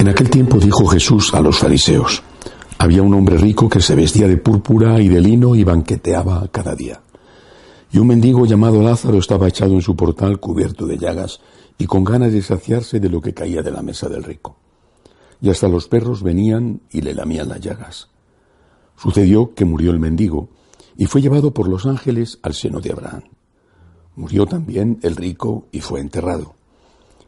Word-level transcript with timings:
En 0.00 0.08
aquel 0.08 0.30
tiempo 0.30 0.58
dijo 0.58 0.86
Jesús 0.86 1.34
a 1.34 1.42
los 1.42 1.58
fariseos, 1.58 2.22
había 2.78 3.02
un 3.02 3.12
hombre 3.12 3.36
rico 3.36 3.68
que 3.68 3.82
se 3.82 3.94
vestía 3.94 4.26
de 4.26 4.38
púrpura 4.38 4.98
y 4.98 5.08
de 5.08 5.20
lino 5.20 5.54
y 5.54 5.62
banqueteaba 5.62 6.48
cada 6.50 6.74
día. 6.74 7.02
Y 7.92 7.98
un 7.98 8.06
mendigo 8.06 8.46
llamado 8.46 8.80
Lázaro 8.80 9.18
estaba 9.18 9.46
echado 9.46 9.74
en 9.74 9.82
su 9.82 9.94
portal 9.96 10.40
cubierto 10.40 10.86
de 10.86 10.96
llagas 10.96 11.40
y 11.76 11.84
con 11.84 12.02
ganas 12.02 12.32
de 12.32 12.40
saciarse 12.40 12.98
de 12.98 13.10
lo 13.10 13.20
que 13.20 13.34
caía 13.34 13.60
de 13.60 13.72
la 13.72 13.82
mesa 13.82 14.08
del 14.08 14.24
rico. 14.24 14.56
Y 15.42 15.50
hasta 15.50 15.68
los 15.68 15.86
perros 15.86 16.22
venían 16.22 16.80
y 16.90 17.02
le 17.02 17.12
lamían 17.12 17.50
las 17.50 17.60
llagas. 17.60 18.08
Sucedió 18.96 19.52
que 19.54 19.66
murió 19.66 19.90
el 19.90 20.00
mendigo 20.00 20.48
y 20.96 21.04
fue 21.04 21.20
llevado 21.20 21.52
por 21.52 21.68
los 21.68 21.84
ángeles 21.84 22.38
al 22.42 22.54
seno 22.54 22.80
de 22.80 22.92
Abraham. 22.92 23.24
Murió 24.16 24.46
también 24.46 24.98
el 25.02 25.14
rico 25.14 25.66
y 25.72 25.82
fue 25.82 26.00
enterrado. 26.00 26.54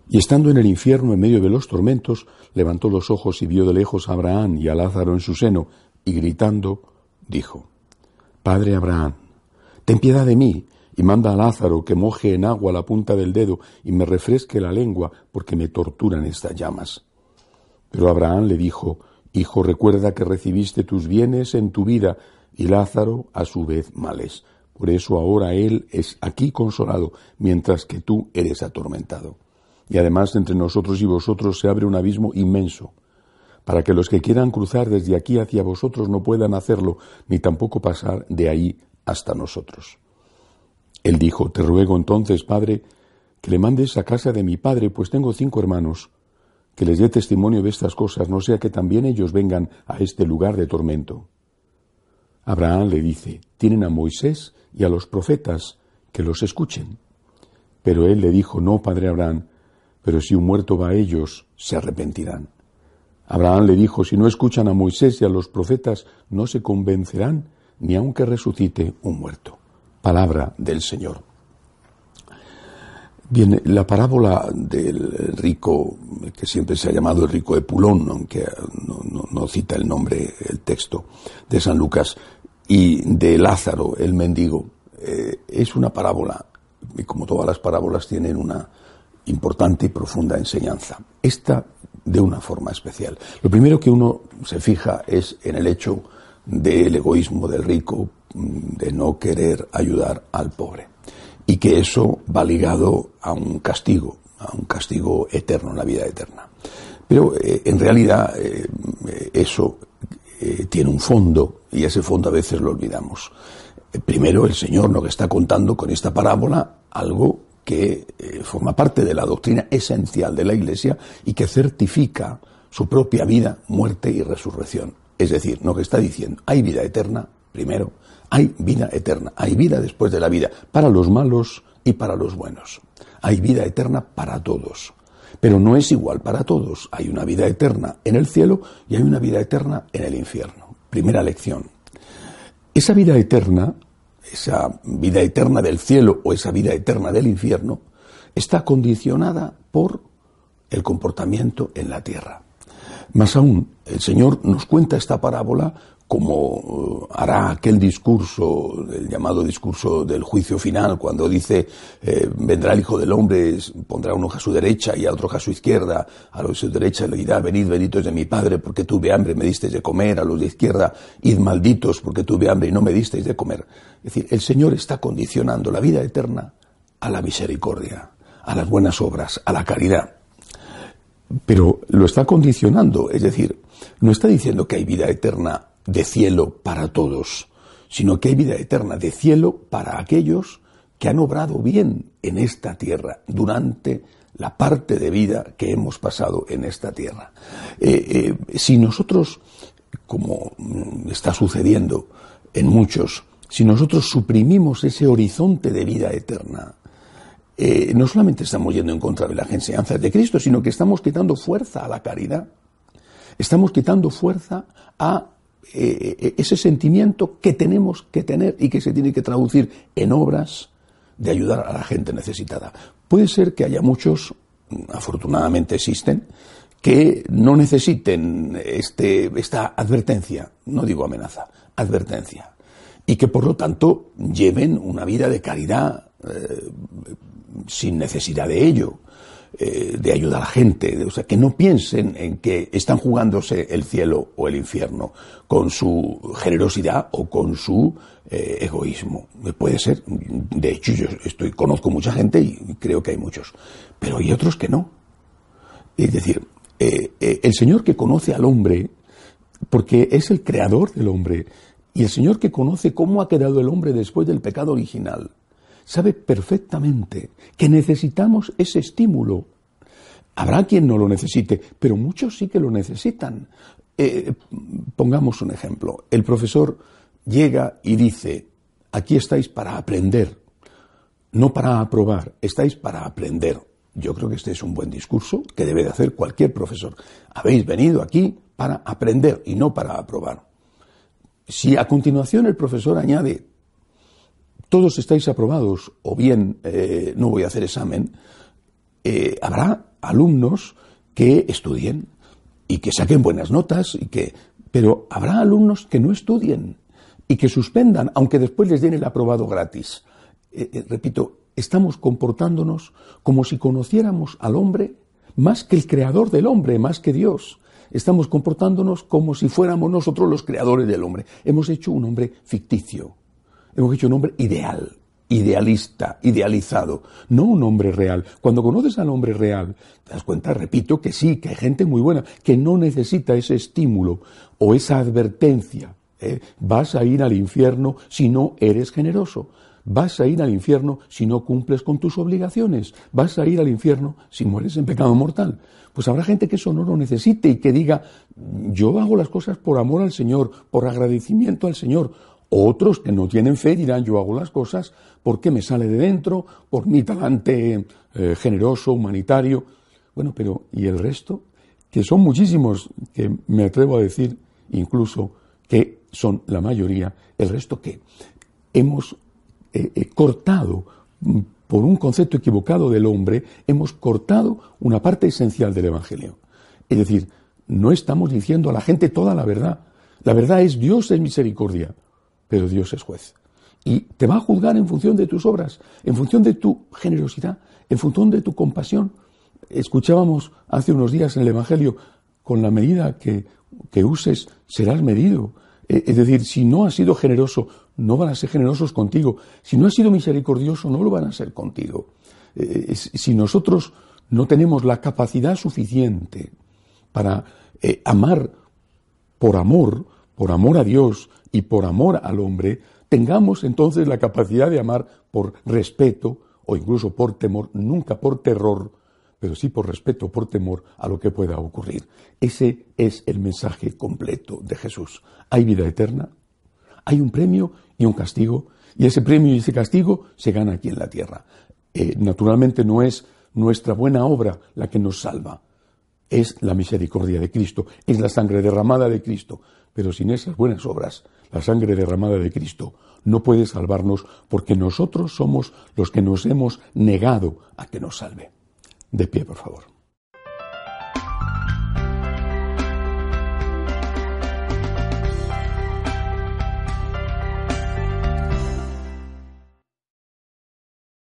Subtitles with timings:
[0.09, 3.65] Y estando en el infierno en medio de los tormentos, levantó los ojos y vio
[3.65, 5.69] de lejos a Abraham y a Lázaro en su seno,
[6.05, 6.83] y gritando,
[7.27, 7.67] dijo,
[8.43, 9.15] Padre Abraham,
[9.85, 10.67] ten piedad de mí,
[10.97, 14.61] y manda a Lázaro que moje en agua la punta del dedo y me refresque
[14.61, 17.05] la lengua, porque me torturan estas llamas.
[17.91, 18.99] Pero Abraham le dijo,
[19.33, 22.19] Hijo, recuerda que recibiste tus bienes en tu vida,
[22.55, 24.45] y Lázaro a su vez males.
[24.75, 29.37] Por eso ahora él es aquí consolado, mientras que tú eres atormentado.
[29.93, 32.95] Y además entre nosotros y vosotros se abre un abismo inmenso,
[33.67, 36.97] para que los que quieran cruzar desde aquí hacia vosotros no puedan hacerlo,
[37.29, 39.99] ni tampoco pasar de ahí hasta nosotros.
[41.03, 42.83] Él dijo, Te ruego entonces, Padre,
[43.43, 46.09] que le mandes a casa de mi padre, pues tengo cinco hermanos,
[46.75, 50.25] que les dé testimonio de estas cosas, no sea que también ellos vengan a este
[50.25, 51.29] lugar de tormento.
[52.47, 55.77] Abraham le dice, tienen a Moisés y a los profetas,
[56.13, 56.97] que los escuchen.
[57.83, 59.49] Pero él le dijo, no, padre Abraham,
[60.03, 62.49] pero si un muerto va a ellos, se arrepentirán.
[63.27, 67.49] Abraham le dijo, si no escuchan a Moisés y a los profetas, no se convencerán
[67.81, 69.59] ni aunque resucite un muerto.
[70.03, 71.23] Palabra del Señor.
[73.31, 75.97] Bien, la parábola del rico,
[76.37, 78.47] que siempre se ha llamado el rico de Pulón, aunque
[79.31, 81.07] no, cita el nombre, el texto
[81.49, 82.15] de San Lucas,
[82.69, 84.67] y de Lázaro, el mendigo,
[84.99, 86.45] eh, es una parábola,
[86.99, 88.69] y como todas las parábolas tienen una
[89.27, 90.99] importante y profunda enseñanza.
[91.23, 91.65] Esta
[92.05, 93.19] de una forma especial.
[93.43, 96.03] Lo primero que uno se fija es en el hecho
[96.45, 100.89] del egoísmo del rico, mm, de no querer ayudar al pobre.
[101.47, 106.49] Y que eso va ligado a un castigo, a un castigo eterno, una vida eterna.
[107.07, 108.67] Pero eh, en realidad eh,
[109.33, 109.79] eso
[110.41, 113.31] eh, tiene un fondo y ese fondo a veces lo olvidamos.
[114.05, 118.07] primero, el Señor nos está contando con esta parábola algo que
[118.43, 122.41] forma parte de la doctrina esencial de la Iglesia y que certifica
[122.71, 124.95] su propia vida, muerte y resurrección.
[125.19, 127.93] Es decir, lo que está diciendo, hay vida eterna, primero,
[128.31, 132.35] hay vida eterna, hay vida después de la vida, para los malos y para los
[132.35, 132.81] buenos.
[133.21, 134.95] Hay vida eterna para todos.
[135.39, 136.89] Pero no es igual para todos.
[136.93, 140.75] Hay una vida eterna en el cielo y hay una vida eterna en el infierno.
[140.91, 141.65] Primera lección.
[142.75, 143.75] Esa vida eterna,
[144.31, 147.81] esa vida eterna del cielo o esa vida eterna del infierno,
[148.35, 150.03] está condicionada por
[150.71, 152.43] el comportamiento en la tierra.
[153.13, 155.75] Más aún, el Señor nos cuenta esta parábola
[156.13, 161.67] como eh, hará aquel discurso, el llamado discurso del juicio final, cuando dice,
[162.03, 163.57] eh, vendrá el Hijo del Hombre,
[163.87, 166.71] pondrá uno a su derecha y a otro a su izquierda, a los de su
[166.71, 169.81] derecha le dirá, venid benditos de mi Padre, porque tuve hambre y me disteis de
[169.81, 170.93] comer, a los de izquierda,
[171.23, 173.65] id malditos, porque tuve hambre y no me disteis de comer.
[174.05, 176.53] Es decir, el Señor está condicionando la vida eterna
[177.01, 178.11] a la misericordia,
[178.45, 180.11] a las buenas obras, a la caridad
[181.47, 183.59] pero lo está condicionando, es decir,
[184.01, 187.49] no está diciendo que hay vida eterna de cielo para todos,
[187.89, 190.61] sino que hay vida eterna de cielo para aquellos
[190.99, 194.03] que han obrado bien en esta tierra durante
[194.37, 197.33] la parte de vida que hemos pasado en esta tierra.
[197.81, 199.41] Eh, eh, si nosotros,
[200.07, 200.53] como
[201.11, 202.09] está sucediendo
[202.55, 206.75] en muchos, si nosotros suprimimos ese horizonte de vida eterna,
[207.57, 211.01] eh, no solamente estamos yendo en contra de las enseñanzas de Cristo, sino que estamos
[211.01, 212.49] quitando fuerza a la caridad.
[213.39, 214.65] Estamos quitando fuerza
[214.99, 215.27] a
[215.75, 220.13] eh, eh, ese sentimiento que tenemos que tener y que se tiene que traducir en
[220.13, 220.69] obras
[221.17, 222.73] de ayudar a la gente necesitada.
[223.09, 224.35] Puede ser que haya muchos,
[224.89, 226.25] afortunadamente existen,
[226.81, 232.51] que no necesiten este, esta advertencia, no digo amenaza, advertencia,
[233.07, 236.09] y que por lo tanto lleven una vida de caridad
[237.67, 238.99] sin necesidad de ello,
[239.59, 243.69] eh, de ayudar a la gente, o sea, que no piensen en que están jugándose
[243.71, 245.13] el cielo o el infierno
[245.47, 247.95] con su generosidad o con su
[248.31, 249.29] eh, egoísmo.
[249.59, 253.53] Puede ser, de hecho yo estoy, conozco mucha gente y creo que hay muchos,
[253.99, 254.89] pero hay otros que no.
[255.99, 256.41] Es decir,
[256.79, 258.89] eh, el Señor que conoce al hombre,
[259.69, 261.47] porque es el creador del hombre,
[261.93, 265.31] y el Señor que conoce cómo ha quedado el hombre después del pecado original,
[265.85, 269.47] sabe perfectamente que necesitamos ese estímulo
[270.35, 273.49] Habrá quien no lo necesite, pero muchos sí que lo necesitan.
[273.99, 274.33] Eh,
[274.97, 276.05] pongamos un ejemplo.
[276.11, 276.79] El profesor
[277.27, 278.49] llega y dice,
[278.93, 280.39] aquí estáis para aprender,
[281.33, 283.61] no para aprobar, estáis para aprender.
[283.95, 286.97] Yo creo que este es un buen discurso que debe de hacer cualquier profesor.
[287.35, 290.49] Habéis venido aquí para aprender y no para aprobar.
[291.47, 293.45] Si a continuación el profesor añade,
[294.73, 298.17] todos estáis aprobados o bien eh, no voy a hacer examen,
[299.05, 300.77] eh, habrá alumnos
[301.13, 302.09] que estudien
[302.69, 304.33] y que saquen buenas notas y que
[304.71, 306.79] pero habrá alumnos que no estudien
[307.29, 310.05] y que suspendan aunque después les den el aprobado gratis.
[310.51, 314.95] Eh, repito estamos comportándonos como si conociéramos al hombre
[315.37, 317.59] más que el creador del hombre más que Dios.
[317.91, 321.27] Estamos comportándonos como si fuéramos nosotros los creadores del hombre.
[321.45, 323.17] Hemos hecho un hombre ficticio
[323.77, 324.97] hemos hecho un hombre ideal
[325.33, 328.25] idealista, idealizado, no un hombre real.
[328.41, 329.75] Cuando conoces al hombre real,
[330.05, 333.55] te das cuenta, repito, que sí, que hay gente muy buena, que no necesita ese
[333.55, 334.21] estímulo
[334.59, 335.95] o esa advertencia.
[336.21, 336.41] ¿eh?
[336.61, 339.49] Vas a ir al infierno si no eres generoso.
[339.85, 342.95] Vas a ir al infierno si no cumples con tus obligaciones.
[343.11, 345.61] Vas a ir al infierno si mueres en pecado mortal.
[345.93, 348.03] Pues habrá gente que eso no lo necesite y que diga,
[348.71, 352.13] yo hago las cosas por amor al Señor, por agradecimiento al Señor.
[352.55, 356.45] Otros que no tienen fe dirán, yo hago las cosas porque me sale de dentro,
[356.69, 359.65] por mi talante eh, generoso, humanitario.
[360.15, 361.45] Bueno, pero ¿y el resto?
[361.91, 364.37] Que son muchísimos, que me atrevo a decir
[364.71, 365.33] incluso
[365.67, 367.15] que son la mayoría.
[367.39, 368.01] ¿El resto qué?
[368.75, 369.17] Hemos
[369.73, 370.85] eh, eh, cortado,
[371.21, 376.37] mm, por un concepto equivocado del hombre, hemos cortado una parte esencial del Evangelio.
[376.87, 377.29] Es decir,
[377.67, 379.81] no estamos diciendo a la gente toda la verdad.
[380.23, 381.95] La verdad es Dios es misericordia
[382.53, 383.33] pero Dios es juez.
[383.83, 387.57] Y te va a juzgar en función de tus obras, en función de tu generosidad,
[387.89, 389.11] en función de tu compasión.
[389.71, 391.97] Escuchábamos hace unos días en el Evangelio,
[392.43, 393.47] con la medida que,
[394.05, 395.55] uses serás medido.
[395.89, 399.39] Eh, es decir, si no has sido generoso, no van a ser generosos contigo.
[399.63, 402.09] Si no has sido misericordioso, no lo van a ser contigo.
[402.55, 403.95] Eh, si nosotros
[404.29, 406.53] no tenemos la capacidad suficiente
[407.13, 407.47] para
[407.81, 408.51] eh, amar
[409.39, 414.71] por amor, por amor a Dios, y por amor al hombre, tengamos entonces la capacidad
[414.71, 418.91] de amar por respeto o incluso por temor, nunca por terror,
[419.39, 422.09] pero sí por respeto, por temor a lo que pueda ocurrir.
[422.41, 425.23] Ese es el mensaje completo de Jesús.
[425.51, 426.31] Hay vida eterna,
[427.05, 430.89] hay un premio y un castigo, y ese premio y ese castigo se gana aquí
[430.89, 431.45] en la tierra.
[431.93, 435.61] Eh, naturalmente no es nuestra buena obra la que nos salva,
[436.31, 439.61] es la misericordia de Cristo, es la sangre derramada de Cristo,
[439.93, 442.95] pero sin esas buenas obras la sangre derramada de Cristo
[443.25, 448.51] no puede salvarnos porque nosotros somos los que nos hemos negado a que nos salve.
[449.13, 449.92] De pie, por favor.